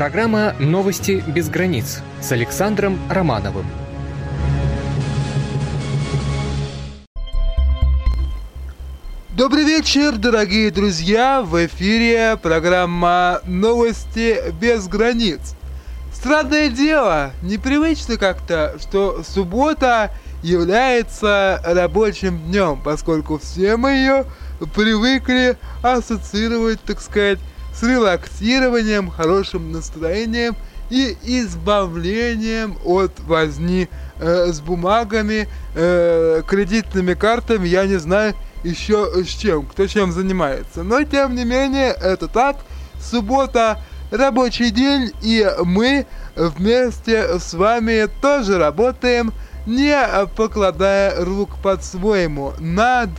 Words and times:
Программа 0.00 0.54
«Новости 0.58 1.22
без 1.26 1.50
границ» 1.50 2.00
с 2.22 2.32
Александром 2.32 2.98
Романовым. 3.10 3.66
Добрый 9.36 9.64
вечер, 9.64 10.16
дорогие 10.16 10.70
друзья! 10.70 11.42
В 11.42 11.66
эфире 11.66 12.38
программа 12.42 13.42
«Новости 13.44 14.38
без 14.58 14.88
границ». 14.88 15.54
Странное 16.14 16.70
дело, 16.70 17.32
непривычно 17.42 18.16
как-то, 18.16 18.76
что 18.80 19.22
суббота 19.22 20.12
является 20.42 21.60
рабочим 21.62 22.38
днем, 22.38 22.80
поскольку 22.82 23.36
все 23.36 23.76
мы 23.76 23.90
ее 23.90 24.24
привыкли 24.74 25.58
ассоциировать, 25.82 26.80
так 26.80 27.02
сказать, 27.02 27.38
с 27.74 27.82
релаксированием, 27.82 29.10
хорошим 29.10 29.72
настроением 29.72 30.56
и 30.90 31.16
избавлением 31.22 32.76
от 32.84 33.20
возни 33.20 33.88
э, 34.18 34.52
с 34.52 34.60
бумагами, 34.60 35.48
э, 35.74 36.42
кредитными 36.46 37.14
картами, 37.14 37.68
я 37.68 37.86
не 37.86 37.96
знаю 37.96 38.34
еще 38.64 39.24
с 39.24 39.28
чем, 39.28 39.66
кто 39.66 39.86
чем 39.86 40.12
занимается. 40.12 40.82
Но 40.82 41.02
тем 41.04 41.34
не 41.34 41.44
менее, 41.44 41.90
это 41.90 42.28
так. 42.28 42.56
Суббота 43.00 43.78
рабочий 44.10 44.70
день, 44.70 45.12
и 45.22 45.48
мы 45.64 46.06
вместе 46.36 47.38
с 47.38 47.54
вами 47.54 48.08
тоже 48.20 48.58
работаем, 48.58 49.32
не 49.66 49.96
покладая 50.36 51.24
рук 51.24 51.50
под 51.62 51.84
своему 51.84 52.52
над 52.58 53.10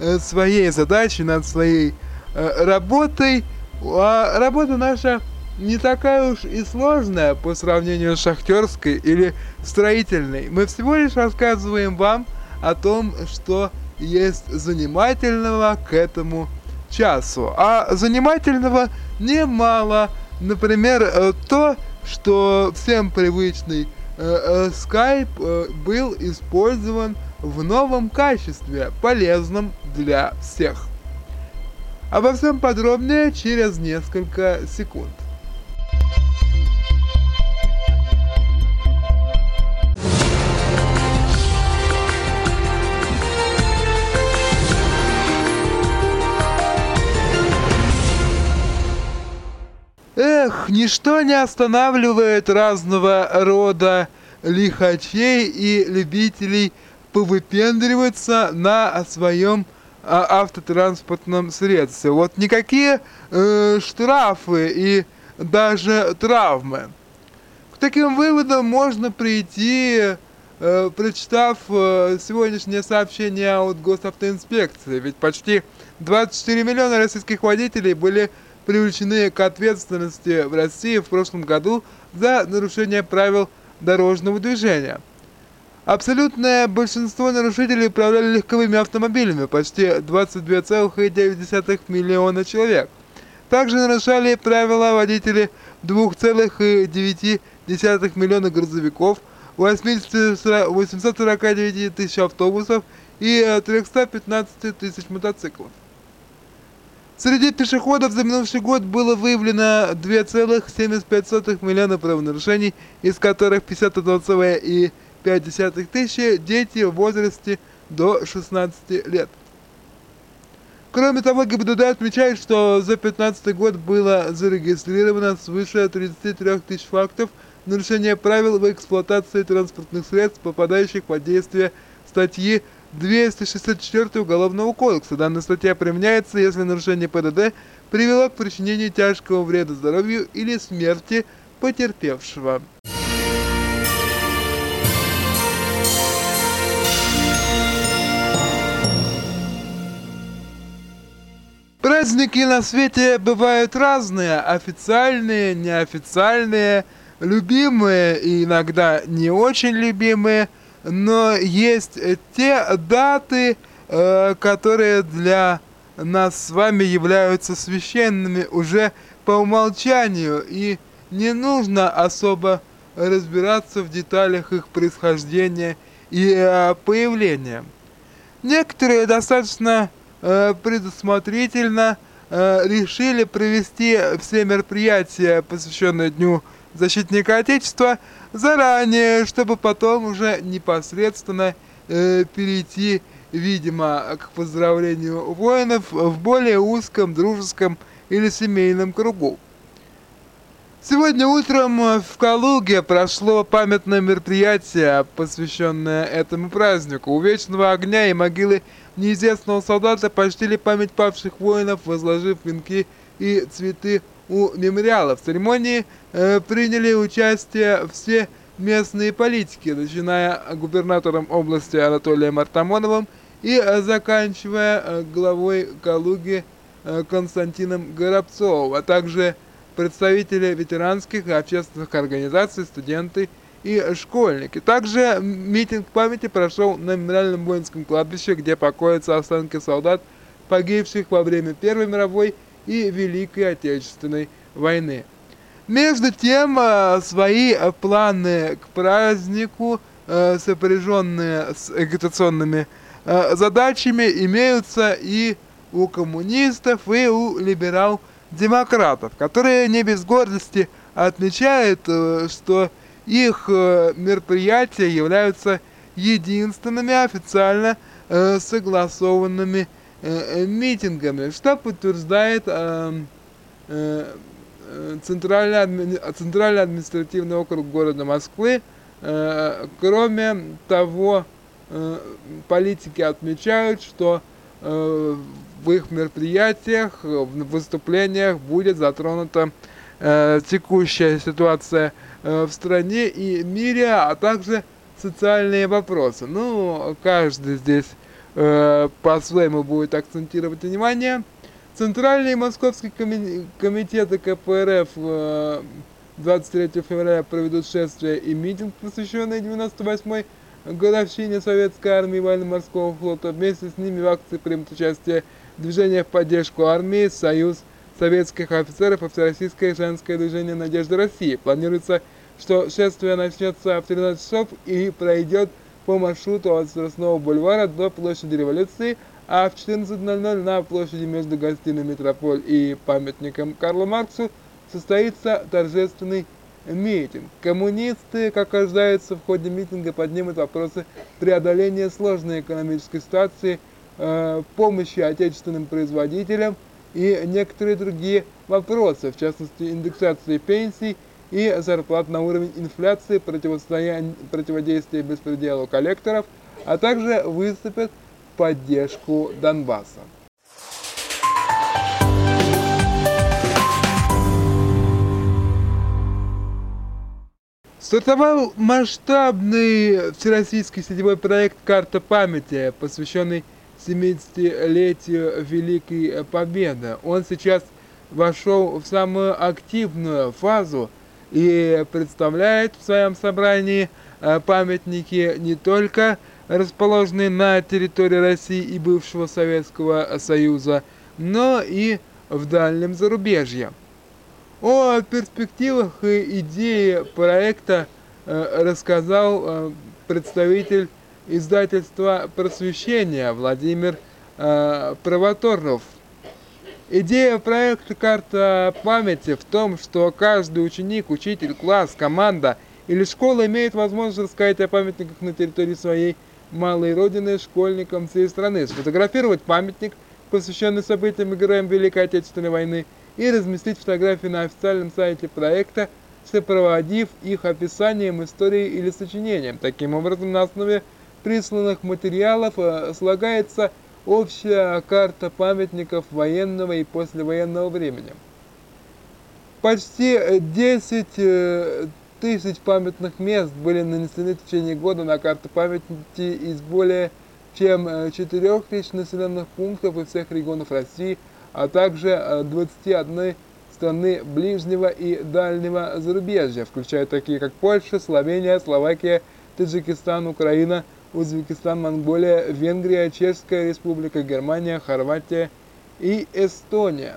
э, 0.00 0.18
своей 0.18 0.70
задачей, 0.70 1.22
над 1.22 1.46
своей 1.46 1.94
э, 2.34 2.64
работой. 2.64 3.44
А 3.82 4.38
работа 4.38 4.76
наша 4.76 5.20
не 5.58 5.78
такая 5.78 6.32
уж 6.32 6.44
и 6.44 6.64
сложная 6.64 7.34
по 7.34 7.54
сравнению 7.54 8.16
с 8.16 8.20
шахтерской 8.20 8.94
или 8.94 9.34
строительной. 9.62 10.48
Мы 10.50 10.66
всего 10.66 10.96
лишь 10.96 11.16
рассказываем 11.16 11.96
вам 11.96 12.26
о 12.62 12.74
том, 12.74 13.14
что 13.30 13.70
есть 13.98 14.46
занимательного 14.48 15.78
к 15.88 15.92
этому 15.92 16.48
часу. 16.88 17.52
А 17.56 17.94
занимательного 17.94 18.88
немало. 19.18 20.10
Например, 20.40 21.02
э, 21.02 21.32
то, 21.48 21.76
что 22.04 22.72
всем 22.74 23.10
привычный 23.10 23.82
э, 23.82 23.86
э, 24.16 24.70
Skype 24.70 25.28
э, 25.38 25.66
был 25.84 26.14
использован 26.18 27.16
в 27.40 27.62
новом 27.62 28.08
качестве, 28.08 28.90
полезном 29.02 29.72
для 29.94 30.32
всех. 30.40 30.89
Обо 32.10 32.32
всем 32.32 32.58
подробнее 32.58 33.30
через 33.30 33.78
несколько 33.78 34.62
секунд. 34.66 35.10
Эх, 50.16 50.68
ничто 50.68 51.22
не 51.22 51.40
останавливает 51.40 52.50
разного 52.50 53.30
рода 53.32 54.08
лихачей 54.42 55.46
и 55.46 55.84
любителей 55.84 56.72
повыпендриваться 57.12 58.50
на 58.52 59.04
своем 59.04 59.64
автотранспортном 60.10 61.50
средстве. 61.50 62.10
Вот 62.10 62.36
никакие 62.36 63.00
э, 63.30 63.78
штрафы 63.80 64.72
и 64.74 65.04
даже 65.38 66.14
травмы. 66.18 66.90
К 67.74 67.78
таким 67.78 68.16
выводам 68.16 68.66
можно 68.66 69.12
прийти, 69.12 70.16
э, 70.58 70.90
прочитав 70.94 71.58
э, 71.68 72.18
сегодняшнее 72.20 72.82
сообщение 72.82 73.56
от 73.56 73.80
госавтоинспекции. 73.80 74.98
Ведь 74.98 75.16
почти 75.16 75.62
24 76.00 76.64
миллиона 76.64 76.98
российских 76.98 77.42
водителей 77.42 77.94
были 77.94 78.30
привлечены 78.66 79.30
к 79.30 79.40
ответственности 79.40 80.42
в 80.42 80.54
России 80.54 80.98
в 80.98 81.06
прошлом 81.06 81.42
году 81.42 81.82
за 82.12 82.44
нарушение 82.46 83.02
правил 83.02 83.48
дорожного 83.80 84.40
движения. 84.40 85.00
Абсолютное 85.86 86.68
большинство 86.68 87.32
нарушителей 87.32 87.86
управляли 87.86 88.36
легковыми 88.36 88.76
автомобилями, 88.76 89.46
почти 89.46 89.84
22,9 89.84 91.80
миллиона 91.88 92.44
человек. 92.44 92.90
Также 93.48 93.76
нарушали 93.76 94.34
правила 94.34 94.92
водители 94.92 95.48
2,9 95.82 98.12
миллиона 98.14 98.50
грузовиков, 98.50 99.20
849 99.56 101.94
тысяч 101.94 102.18
автобусов 102.18 102.84
и 103.18 103.62
315 103.64 104.76
тысяч 104.78 105.08
мотоциклов. 105.08 105.68
Среди 107.16 107.52
пешеходов 107.52 108.12
за 108.12 108.22
минувший 108.24 108.60
год 108.60 108.82
было 108.82 109.14
выявлено 109.14 109.92
2,75 109.92 111.64
миллиона 111.64 111.96
правонарушений, 111.98 112.74
из 113.02 113.18
которых 113.18 113.62
51,5 115.24 115.86
тысячи 115.90 116.36
дети 116.36 116.82
в 116.82 116.92
возрасте 116.92 117.58
до 117.88 118.24
16 118.24 119.06
лет. 119.06 119.28
Кроме 120.92 121.22
того, 121.22 121.44
ГИБДД 121.44 121.82
отмечает, 121.82 122.38
что 122.38 122.80
за 122.80 122.96
2015 122.96 123.56
год 123.56 123.76
было 123.76 124.32
зарегистрировано 124.32 125.36
свыше 125.36 125.88
33 125.88 126.58
тысяч 126.66 126.86
фактов 126.86 127.30
нарушения 127.66 128.16
правил 128.16 128.58
в 128.58 128.70
эксплуатации 128.70 129.42
транспортных 129.44 130.04
средств, 130.06 130.40
попадающих 130.40 131.04
под 131.04 131.22
действие 131.22 131.72
статьи 132.08 132.62
264 132.92 134.20
Уголовного 134.20 134.72
кодекса. 134.72 135.16
Данная 135.16 135.42
статья 135.42 135.74
применяется, 135.74 136.38
если 136.38 136.62
нарушение 136.62 137.08
ПДД 137.08 137.54
привело 137.90 138.28
к 138.28 138.34
причинению 138.34 138.90
тяжкого 138.90 139.44
вреда 139.44 139.74
здоровью 139.74 140.28
или 140.34 140.58
смерти 140.58 141.24
потерпевшего. 141.60 142.62
Праздники 152.10 152.40
на 152.40 152.60
свете 152.60 153.18
бывают 153.18 153.76
разные, 153.76 154.40
официальные, 154.40 155.54
неофициальные, 155.54 156.84
любимые 157.20 158.20
и 158.20 158.42
иногда 158.42 159.02
не 159.06 159.30
очень 159.30 159.76
любимые– 159.76 160.48
но 160.82 161.36
есть 161.36 161.98
те 162.34 162.66
даты, 162.88 163.56
э, 163.88 164.34
которые 164.38 165.02
для 165.02 165.60
нас 165.96 166.46
с 166.46 166.50
вами 166.50 166.84
являются 166.84 167.54
священными 167.54 168.46
уже 168.50 168.92
по 169.24 169.32
умолчанию, 169.32 170.44
и 170.48 170.78
не 171.10 171.32
нужно 171.32 171.90
особо 171.90 172.62
разбираться 172.96 173.82
в 173.82 173.90
деталях 173.90 174.52
их 174.52 174.68
происхождения 174.68 175.76
и 176.10 176.32
э, 176.34 176.74
появления. 176.84 177.64
Некоторые 178.42 179.06
достаточно 179.06 179.90
предусмотрительно 180.20 181.96
решили 182.30 183.24
провести 183.24 183.98
все 184.20 184.44
мероприятия, 184.44 185.42
посвященные 185.42 186.10
Дню 186.10 186.42
защитника 186.74 187.38
Отечества 187.38 187.98
заранее, 188.32 189.26
чтобы 189.26 189.56
потом 189.56 190.04
уже 190.04 190.40
непосредственно 190.40 191.54
э, 191.88 192.24
перейти, 192.34 193.02
видимо, 193.32 194.16
к 194.18 194.30
поздравлению 194.30 195.32
воинов 195.32 195.90
в 195.90 196.18
более 196.18 196.60
узком, 196.60 197.14
дружеском 197.14 197.78
или 198.08 198.28
семейном 198.28 198.92
кругу. 198.92 199.38
Сегодня 200.82 201.26
утром 201.26 202.00
в 202.00 202.16
Калуге 202.16 202.82
прошло 202.82 203.44
памятное 203.44 204.00
мероприятие, 204.00 205.04
посвященное 205.14 206.04
этому 206.04 206.48
празднику. 206.48 207.12
У 207.12 207.20
Вечного 207.20 207.72
Огня 207.72 208.08
и 208.08 208.14
могилы 208.14 208.62
неизвестного 208.96 209.60
солдата 209.60 210.10
почтили 210.10 210.56
память 210.56 210.92
павших 210.92 211.40
воинов, 211.40 211.80
возложив 211.84 212.38
венки 212.44 212.86
и 213.18 213.46
цветы 213.50 214.02
у 214.28 214.50
мемориала. 214.56 215.16
В 215.16 215.22
церемонии 215.22 215.84
э, 216.12 216.40
приняли 216.40 216.92
участие 216.94 217.86
все 217.92 218.28
местные 218.58 219.12
политики, 219.12 219.70
начиная 219.70 220.40
губернатором 220.54 221.26
области 221.30 221.76
Анатолием 221.76 222.38
Артамоновым 222.38 223.08
и 223.42 223.58
э, 223.58 223.80
заканчивая 223.82 224.82
э, 224.84 225.02
главой 225.02 225.68
Калуги 225.82 226.44
э, 226.84 227.02
Константином 227.08 227.94
Горобцовым, 227.94 228.74
а 228.74 228.82
также 228.82 229.34
представители 229.76 230.54
ветеранских 230.54 231.26
и 231.26 231.32
общественных 231.32 231.94
организаций, 231.94 232.64
студенты 232.64 233.28
и 233.62 233.94
школьники. 233.94 234.60
Также 234.60 235.18
митинг 235.20 235.86
памяти 235.88 236.28
прошел 236.28 236.76
на 236.76 236.96
мемориальном 236.96 237.44
воинском 237.44 237.84
кладбище, 237.84 238.34
где 238.34 238.56
покоятся 238.56 239.16
останки 239.16 239.60
солдат, 239.60 240.00
погибших 240.48 241.10
во 241.10 241.22
время 241.22 241.54
Первой 241.54 241.86
мировой 241.86 242.34
и 242.66 242.90
Великой 242.90 243.52
Отечественной 243.52 244.28
войны. 244.54 245.04
Между 245.68 246.10
тем, 246.10 246.58
э, 246.58 247.00
свои 247.00 247.54
планы 247.80 248.56
к 248.56 248.66
празднику, 248.68 249.80
э, 250.08 250.38
сопряженные 250.38 251.54
с 251.54 251.70
агитационными 251.70 252.66
э, 253.04 253.36
задачами, 253.36 254.02
имеются 254.24 254.96
и 255.00 255.36
у 255.72 255.86
коммунистов, 255.86 256.80
и 256.88 257.06
у 257.06 257.38
либерал-демократов, 257.38 259.12
которые 259.16 259.68
не 259.68 259.84
без 259.84 260.04
гордости 260.04 260.68
отмечают, 260.94 261.82
что 262.30 262.70
их 263.10 263.48
мероприятия 263.48 264.88
являются 264.88 265.60
единственными 265.96 266.94
официально 266.94 267.76
согласованными 268.08 269.68
митингами, 270.02 271.30
что 271.30 271.56
подтверждает 271.56 272.44
Центральный, 275.02 275.62
адми... 275.62 275.98
Центральный 276.16 276.62
административный 276.62 277.36
округ 277.36 277.68
города 277.70 278.04
Москвы. 278.04 278.62
Э, 279.02 279.66
кроме 279.80 280.56
того, 280.68 281.24
э, 281.70 281.98
политики 282.46 283.00
отмечают, 283.00 283.82
что 283.82 284.22
э, 284.60 285.16
в 285.64 285.72
их 285.72 285.90
мероприятиях, 285.90 287.02
в 287.02 287.44
выступлениях 287.50 288.38
будет 288.38 288.76
затронута 288.76 289.50
текущая 290.00 291.18
ситуация 291.18 291.92
в 292.22 292.48
стране 292.50 293.08
и 293.08 293.44
мире, 293.44 293.90
а 293.90 294.14
также 294.14 294.64
социальные 294.96 295.66
вопросы. 295.66 296.26
Ну, 296.26 296.96
каждый 297.02 297.56
здесь 297.56 297.86
по-своему 298.34 299.62
будет 299.62 299.94
акцентировать 299.94 300.62
внимание. 300.62 301.22
Центральный 301.80 302.34
московский 302.34 302.90
комитет 303.58 304.10
КПРФ 304.10 304.88
23 306.18 306.70
э, 306.74 306.82
февраля 306.86 307.22
проведут 307.22 307.66
шествие 307.66 308.18
и 308.18 308.34
митинг, 308.34 308.74
посвященный 308.82 309.40
98-й 309.40 310.26
годовщине 310.66 311.40
Советской 311.40 311.88
армии 311.88 312.18
и 312.18 312.20
военно-морского 312.20 312.94
флота. 312.94 313.32
Вместе 313.32 313.70
с 313.70 313.78
ними 313.78 314.02
в 314.02 314.08
акции 314.08 314.36
примут 314.36 314.72
участие 314.72 315.24
движение 315.56 316.04
в 316.04 316.08
поддержку 316.08 316.66
армии, 316.66 317.08
Союз 317.08 317.62
советских 318.00 318.50
офицеров 318.50 319.04
и 319.04 319.08
Всероссийское 319.08 319.76
женское 319.76 320.18
движение 320.18 320.56
«Надежда 320.56 320.96
России». 320.96 321.36
Планируется, 321.36 322.02
что 322.40 322.68
шествие 322.68 323.14
начнется 323.14 323.80
в 323.80 323.86
13 323.86 324.20
часов 324.20 324.48
и 324.66 324.90
пройдет 324.90 325.50
по 325.86 325.98
маршруту 325.98 326.56
от 326.56 326.68
Страстного 326.68 327.18
бульвара 327.18 327.68
до 327.68 327.90
площади 327.90 328.34
революции– 328.34 328.98
а 329.32 329.48
в 329.48 329.54
14.00 329.54 330.42
на 330.42 330.62
площади 330.64 331.04
между 331.04 331.38
гостиной 331.38 331.84
«Метрополь» 331.84 332.42
и 332.44 332.76
памятником 332.84 333.54
Карлу 333.54 333.86
Марксу 333.86 334.28
состоится 334.72 335.46
торжественный 335.52 336.26
митинг. 336.66 337.26
Коммунисты, 337.40 338.32
как 338.32 338.52
ожидается, 338.54 339.14
в 339.14 339.20
ходе 339.24 339.48
митинга 339.48 339.92
поднимут 339.92 340.36
вопросы 340.36 340.84
преодоления 341.20 341.90
сложной 341.90 342.40
экономической 342.40 343.00
ситуации, 343.00 343.60
э, 343.98 344.42
помощи 344.56 344.98
отечественным 344.98 345.66
производителям 345.66 346.56
и 346.94 347.22
некоторые 347.26 347.76
другие 347.76 348.24
вопросы, 348.48 349.12
в 349.12 349.16
частности 349.16 349.62
индексации 349.62 350.38
пенсий 350.38 350.96
и 351.30 351.54
зарплат 351.58 352.08
на 352.08 352.22
уровень 352.22 352.52
инфляции, 352.56 353.18
противодействия 353.18 355.02
беспределу 355.02 355.66
коллекторов, 355.66 356.26
а 356.64 356.78
также 356.78 357.22
выступят 357.22 357.90
поддержку 358.36 359.30
Донбасса. 359.40 360.00
Стартовал 367.78 368.52
масштабный 368.56 370.12
всероссийский 370.12 370.82
сетевой 370.82 371.16
проект 371.16 371.56
«Карта 371.64 372.00
памяти», 372.00 372.72
посвященный 372.78 373.42
70-летию 373.86 375.44
Великой 375.44 376.24
Победы. 376.24 376.96
Он 377.02 377.24
сейчас 377.28 377.62
вошел 378.10 378.78
в 378.78 378.86
самую 378.86 379.42
активную 379.42 380.32
фазу 380.32 380.90
и 381.30 381.84
представляет 381.92 382.74
в 382.78 382.84
своем 382.84 383.14
собрании 383.14 383.88
э, 384.20 384.40
памятники 384.40 385.36
не 385.38 385.54
только 385.54 386.18
расположенные 386.48 387.30
на 387.30 387.62
территории 387.62 388.16
России 388.16 388.62
и 388.62 388.78
бывшего 388.78 389.26
Советского 389.26 390.18
Союза, 390.18 390.82
но 391.18 391.62
и 391.64 391.98
в 392.28 392.46
дальнем 392.46 392.94
зарубежье. 392.94 393.70
О 394.60 395.00
перспективах 395.00 396.02
и 396.02 396.40
идее 396.40 397.04
проекта 397.04 397.86
э, 398.26 398.62
рассказал 398.62 399.42
э, 399.46 399.70
представитель 400.08 400.88
издательства 401.30 402.30
«Просвещение» 402.34 403.32
Владимир 403.32 403.96
э, 404.36 404.94
Правоторнов. 405.02 405.82
Идея 406.90 407.38
проекта 407.38 407.94
«Карта 407.94 408.74
памяти» 408.82 409.36
в 409.36 409.44
том, 409.44 409.78
что 409.78 410.10
каждый 410.10 410.64
ученик, 410.64 411.08
учитель, 411.08 411.54
класс, 411.54 411.94
команда 411.96 412.58
или 412.88 413.04
школа 413.04 413.46
имеет 413.46 413.74
возможность 413.74 414.18
рассказать 414.18 414.60
о 414.60 414.68
памятниках 414.68 415.20
на 415.20 415.32
территории 415.32 415.74
своей 415.74 416.16
малой 416.50 416.94
родины 416.94 417.38
школьникам 417.38 418.08
всей 418.08 418.28
страны, 418.28 418.66
сфотографировать 418.66 419.42
памятник, 419.42 419.92
посвященный 420.30 420.82
событиям 420.82 421.32
и 421.32 421.36
героям 421.36 421.68
Великой 421.68 422.04
Отечественной 422.04 422.50
войны, 422.50 422.86
и 423.16 423.30
разместить 423.30 423.78
фотографии 423.78 424.26
на 424.26 424.42
официальном 424.42 424.90
сайте 424.94 425.28
проекта, 425.28 425.88
сопроводив 426.24 427.08
их 427.22 427.44
описанием 427.44 428.22
истории 428.24 428.66
или 428.66 428.90
сочинением. 428.90 429.58
Таким 429.58 429.94
образом, 429.94 430.32
на 430.32 430.42
основе 430.42 430.82
присланных 431.22 431.82
материалов 431.82 432.54
э, 432.56 432.92
слагается 432.94 433.70
общая 434.06 434.80
карта 434.82 435.30
памятников 435.30 436.04
военного 436.10 436.72
и 436.72 436.84
послевоенного 436.84 437.68
времени. 437.68 438.12
Почти 439.60 440.18
10 440.40 441.88
тысяч 442.20 442.58
памятных 442.58 443.18
мест 443.18 443.52
были 443.52 443.82
нанесены 443.82 444.34
в 444.34 444.44
течение 444.44 444.74
года 444.74 445.04
на 445.04 445.18
карту 445.18 445.48
памяти 445.48 445.82
из 446.16 446.60
более 446.60 447.10
чем 447.58 448.10
4 448.12 448.48
э, 448.48 448.60
тысяч 448.68 448.92
населенных 448.92 449.46
пунктов 449.48 449.96
из 449.96 450.08
всех 450.08 450.30
регионов 450.30 450.70
России, 450.70 451.18
а 451.52 451.68
также 451.68 452.44
21 452.44 453.20
э, 453.20 453.34
страны 453.72 454.22
ближнего 454.22 454.86
и 454.86 455.22
дальнего 455.22 455.94
зарубежья, 455.96 456.64
включая 456.64 457.06
такие 457.06 457.38
как 457.38 457.52
Польша, 457.54 457.98
Словения, 457.98 458.60
Словакия, 458.60 459.22
Таджикистан, 459.56 460.26
Украина, 460.26 460.84
Узбекистан, 461.12 461.82
Монголия, 461.82 462.46
Венгрия, 462.48 463.10
Чешская 463.10 463.68
республика, 463.68 464.22
Германия, 464.22 464.78
Хорватия 464.78 465.50
и 465.98 466.26
Эстония. 466.32 467.16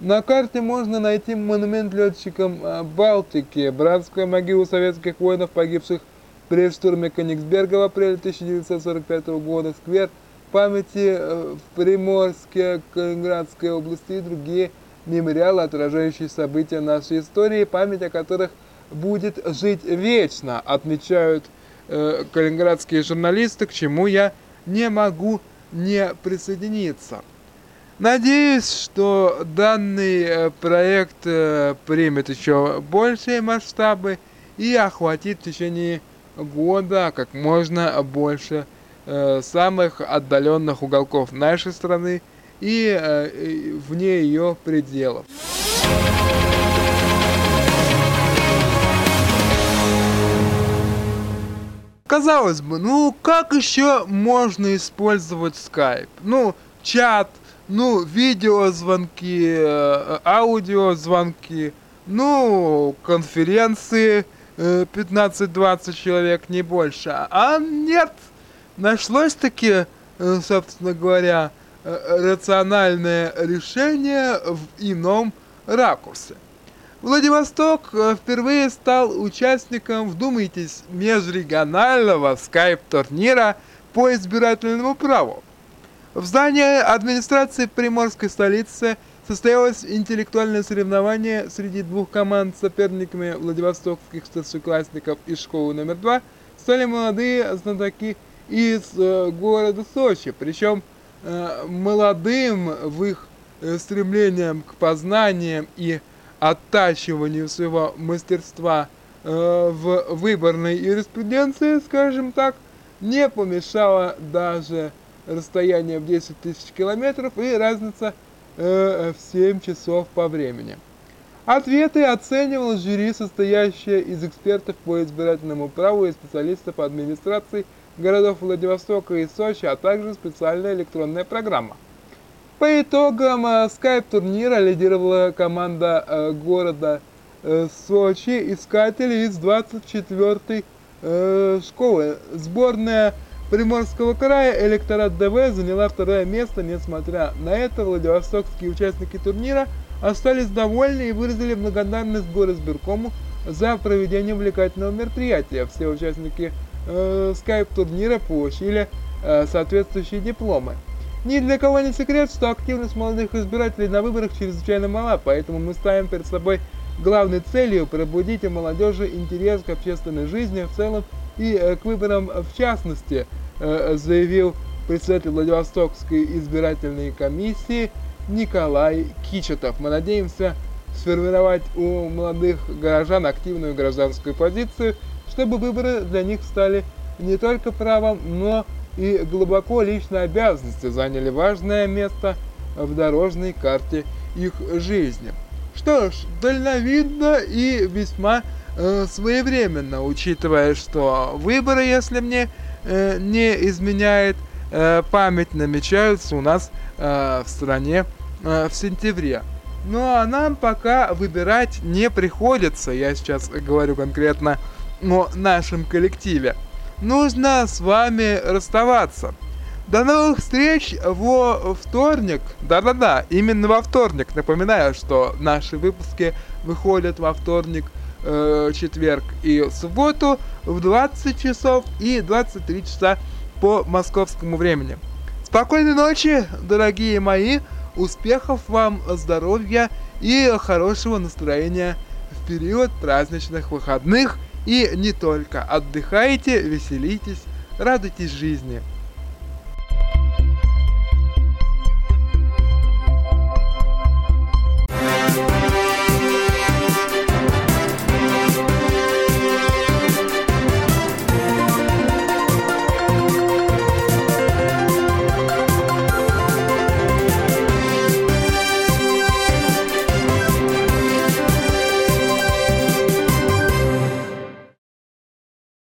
На 0.00 0.22
карте 0.22 0.60
можно 0.60 1.00
найти 1.00 1.34
монумент 1.34 1.94
летчикам 1.94 2.64
э, 2.64 2.82
Балтики, 2.82 3.70
братская 3.70 4.26
могила 4.26 4.64
советских 4.64 5.20
воинов, 5.20 5.50
погибших 5.50 6.00
при 6.48 6.70
штурме 6.70 7.10
Кенигсберга 7.10 7.76
в 7.76 7.82
апреле 7.82 8.14
1945 8.14 9.26
года, 9.28 9.74
сквер 9.80 10.10
памяти 10.50 11.16
э, 11.16 11.54
в 11.54 11.76
Приморске, 11.76 12.80
Калининградской 12.94 13.70
области 13.70 14.12
и 14.12 14.20
другие 14.20 14.70
мемориалы, 15.06 15.62
отражающие 15.62 16.28
события 16.28 16.80
нашей 16.80 17.20
истории, 17.20 17.64
память 17.64 18.02
о 18.02 18.10
которых 18.10 18.50
будет 18.90 19.38
жить 19.46 19.84
вечно, 19.84 20.60
отмечают 20.60 21.44
э, 21.92 22.24
калининградские 22.32 23.02
журналисты, 23.02 23.66
к 23.66 23.72
чему 23.72 24.06
я 24.06 24.32
не 24.66 24.88
могу 24.88 25.40
не 25.72 26.10
присоединиться. 26.22 27.22
Надеюсь, 27.98 28.68
что 28.68 29.46
данный 29.54 30.22
э, 30.22 30.50
проект 30.60 31.24
э, 31.24 31.76
примет 31.86 32.30
еще 32.30 32.80
большие 32.80 33.40
масштабы 33.40 34.18
и 34.56 34.74
охватит 34.74 35.38
в 35.38 35.44
течение 35.44 36.00
года 36.36 37.12
как 37.14 37.32
можно 37.32 38.02
больше 38.02 38.66
э, 39.06 39.40
самых 39.42 40.00
отдаленных 40.00 40.82
уголков 40.82 41.30
нашей 41.30 41.72
страны 41.72 42.22
и 42.60 43.80
вне 43.88 44.22
ее 44.22 44.56
пределов. 44.64 45.26
Казалось 52.12 52.60
бы, 52.60 52.78
ну 52.78 53.16
как 53.22 53.54
еще 53.54 54.04
можно 54.04 54.76
использовать 54.76 55.54
Skype? 55.54 56.10
Ну, 56.22 56.54
чат, 56.82 57.30
ну, 57.68 58.02
видеозвонки, 58.02 59.56
э, 59.58 60.18
аудиозвонки, 60.22 61.72
ну, 62.06 62.94
конференции 63.02 64.26
15-20 64.58 65.88
э, 65.88 65.92
человек, 65.94 66.50
не 66.50 66.60
больше. 66.60 67.08
А 67.30 67.56
нет, 67.58 68.12
нашлось 68.76 69.32
таки, 69.32 69.86
э, 70.18 70.40
собственно 70.46 70.92
говоря, 70.92 71.50
рациональное 71.82 73.32
решение 73.38 74.38
в 74.44 74.60
ином 74.78 75.32
ракурсе. 75.64 76.34
Владивосток 77.02 77.90
э, 77.94 78.14
впервые 78.14 78.70
стал 78.70 79.20
участником, 79.20 80.08
вдумайтесь, 80.08 80.84
межрегионального 80.88 82.36
скайп-турнира 82.36 83.56
по 83.92 84.14
избирательному 84.14 84.94
праву. 84.94 85.42
В 86.14 86.24
здании 86.24 86.80
администрации 86.80 87.66
приморской 87.66 88.30
столицы 88.30 88.96
состоялось 89.26 89.84
интеллектуальное 89.84 90.62
соревнование 90.62 91.50
среди 91.50 91.82
двух 91.82 92.08
команд 92.08 92.56
с 92.56 92.60
соперниками 92.60 93.32
владивостокских 93.32 94.24
старшеклассников 94.24 95.18
из 95.26 95.40
школы 95.40 95.74
номер 95.74 95.96
два 95.96 96.22
стали 96.56 96.84
молодые 96.84 97.56
знатоки 97.56 98.16
из 98.48 98.92
э, 98.96 99.30
города 99.32 99.84
Сочи. 99.92 100.32
Причем 100.38 100.84
э, 101.24 101.64
молодым 101.66 102.68
в 102.68 103.02
их 103.02 103.26
э, 103.60 103.76
стремлением 103.78 104.62
к 104.62 104.74
познаниям 104.74 105.66
и 105.76 105.98
оттачиванию 106.42 107.48
своего 107.48 107.94
мастерства 107.96 108.88
э, 109.22 109.30
в 109.30 110.16
выборной 110.16 110.76
юриспруденции, 110.76 111.78
скажем 111.78 112.32
так, 112.32 112.56
не 113.00 113.28
помешало 113.28 114.16
даже 114.18 114.90
расстояние 115.28 116.00
в 116.00 116.06
10 116.06 116.36
тысяч 116.40 116.72
километров 116.76 117.38
и 117.38 117.56
разница 117.56 118.12
э, 118.56 119.12
в 119.16 119.32
7 119.32 119.60
часов 119.60 120.08
по 120.08 120.26
времени. 120.26 120.78
Ответы 121.46 122.02
оценивал 122.02 122.76
жюри, 122.76 123.12
состоящее 123.12 124.00
из 124.00 124.24
экспертов 124.24 124.74
по 124.84 125.00
избирательному 125.00 125.68
праву 125.68 126.06
и 126.06 126.12
специалистов 126.12 126.74
по 126.74 126.84
администрации 126.84 127.64
городов 127.98 128.38
Владивостока 128.40 129.14
и 129.14 129.28
Сочи, 129.28 129.66
а 129.66 129.76
также 129.76 130.14
специальная 130.14 130.74
электронная 130.74 131.22
программа. 131.22 131.76
По 132.62 132.80
итогам 132.80 133.44
э, 133.44 133.68
скайп-турнира 133.74 134.60
лидировала 134.60 135.32
команда 135.36 136.04
э, 136.06 136.30
города 136.30 137.00
э, 137.42 137.66
Сочи, 137.88 138.52
искатели 138.52 139.26
из 139.26 139.36
24-й 139.36 140.64
школы. 141.66 142.18
Сборная 142.32 143.14
Приморского 143.50 144.14
края 144.14 144.64
электорат 144.68 145.18
ДВ 145.18 145.50
заняла 145.52 145.88
второе 145.88 146.24
место, 146.24 146.62
несмотря 146.62 147.32
на 147.40 147.48
это 147.48 147.84
владивостокские 147.84 148.70
участники 148.70 149.18
турнира 149.18 149.66
остались 150.00 150.46
довольны 150.46 151.08
и 151.08 151.12
выразили 151.12 151.54
благодарность 151.54 152.30
горосберкому 152.30 153.10
за 153.44 153.76
проведение 153.76 154.36
увлекательного 154.36 154.92
мероприятия. 154.92 155.66
Все 155.66 155.88
участники 155.88 156.52
э, 156.86 157.34
скайп-турнира 157.36 158.20
получили 158.20 158.88
э, 159.24 159.46
соответствующие 159.48 160.20
дипломы. 160.20 160.76
Ни 161.24 161.38
для 161.38 161.56
кого 161.56 161.78
не 161.80 161.92
секрет, 161.92 162.32
что 162.32 162.50
активность 162.50 162.96
молодых 162.96 163.34
избирателей 163.36 163.86
на 163.86 164.02
выборах 164.02 164.36
чрезвычайно 164.36 164.88
мала, 164.88 165.20
поэтому 165.24 165.60
мы 165.60 165.72
ставим 165.72 166.08
перед 166.08 166.26
собой 166.26 166.60
главной 166.98 167.38
целью 167.40 167.86
пробудить 167.86 168.44
у 168.44 168.50
молодежи 168.50 169.06
интерес 169.08 169.62
к 169.62 169.70
общественной 169.70 170.26
жизни 170.26 170.64
в 170.64 170.72
целом 170.76 171.04
и 171.38 171.54
э, 171.54 171.76
к 171.76 171.84
выборам 171.84 172.28
в 172.28 172.56
частности, 172.56 173.28
э, 173.60 173.94
заявил 173.96 174.56
председатель 174.88 175.30
Владивостокской 175.30 176.24
избирательной 176.38 177.12
комиссии 177.12 177.92
Николай 178.28 179.06
Кичетов. 179.30 179.78
Мы 179.78 179.90
надеемся 179.90 180.56
сформировать 180.92 181.62
у 181.76 182.08
молодых 182.08 182.58
горожан 182.80 183.26
активную 183.26 183.76
гражданскую 183.76 184.34
позицию, 184.34 184.96
чтобы 185.28 185.58
выборы 185.58 186.00
для 186.00 186.24
них 186.24 186.42
стали 186.42 186.82
не 187.20 187.36
только 187.36 187.70
правом, 187.70 188.18
но 188.24 188.66
и 188.66 188.81
и 188.96 189.18
глубоко 189.30 189.82
личной 189.82 190.24
обязанности 190.24 190.88
заняли 190.88 191.30
важное 191.30 191.86
место 191.86 192.36
в 192.76 192.94
дорожной 192.94 193.52
карте 193.52 194.04
их 194.36 194.52
жизни. 194.74 195.32
Что 195.74 196.10
ж, 196.10 196.14
дальновидно 196.40 197.38
и 197.38 197.86
весьма 197.86 198.42
э, 198.76 199.06
своевременно, 199.10 200.02
учитывая, 200.02 200.74
что 200.74 201.32
выборы, 201.36 201.84
если 201.84 202.20
мне 202.20 202.48
э, 202.84 203.18
не 203.18 203.54
изменяет 203.68 204.36
э, 204.70 205.02
память, 205.10 205.54
намечаются 205.54 206.36
у 206.36 206.40
нас 206.40 206.70
э, 206.98 207.42
в 207.44 207.48
стране 207.48 208.04
э, 208.44 208.68
в 208.68 208.74
сентябре. 208.74 209.42
Ну 209.86 210.00
а 210.00 210.26
нам 210.26 210.56
пока 210.56 211.12
выбирать 211.14 211.80
не 211.82 212.10
приходится, 212.10 212.92
я 212.92 213.14
сейчас 213.14 213.48
говорю 213.48 213.96
конкретно 213.96 214.58
о 215.02 215.28
нашем 215.34 215.84
коллективе 215.84 216.54
нужно 217.02 217.66
с 217.66 217.80
вами 217.80 218.40
расставаться. 218.42 219.34
До 219.88 220.04
новых 220.04 220.38
встреч 220.38 220.94
во 221.04 221.74
вторник. 221.74 222.40
Да-да-да, 222.62 223.26
именно 223.28 223.68
во 223.68 223.82
вторник. 223.82 224.34
Напоминаю, 224.34 224.94
что 224.94 225.34
наши 225.38 225.76
выпуски 225.76 226.34
выходят 226.64 227.18
во 227.18 227.34
вторник, 227.34 227.84
э, 228.24 228.70
четверг 228.74 229.24
и 229.42 229.68
субботу 229.70 230.38
в 230.64 230.80
20 230.80 231.38
часов 231.38 231.84
и 232.00 232.20
23 232.20 232.82
часа 232.82 233.18
по 233.60 233.84
московскому 233.84 234.56
времени. 234.56 234.96
Спокойной 235.44 235.94
ночи, 235.94 236.46
дорогие 236.62 237.20
мои. 237.20 237.58
Успехов 237.94 238.60
вам, 238.68 239.02
здоровья 239.06 239.90
и 240.22 240.50
хорошего 240.58 241.18
настроения 241.18 241.96
в 242.30 242.46
период 242.48 242.90
праздничных 243.00 243.70
выходных– 243.70 244.38
и 244.66 244.90
не 244.94 245.12
только. 245.12 245.62
Отдыхайте, 245.62 246.60
веселитесь, 246.60 247.42
радуйтесь 247.78 248.30
жизни. 248.30 248.80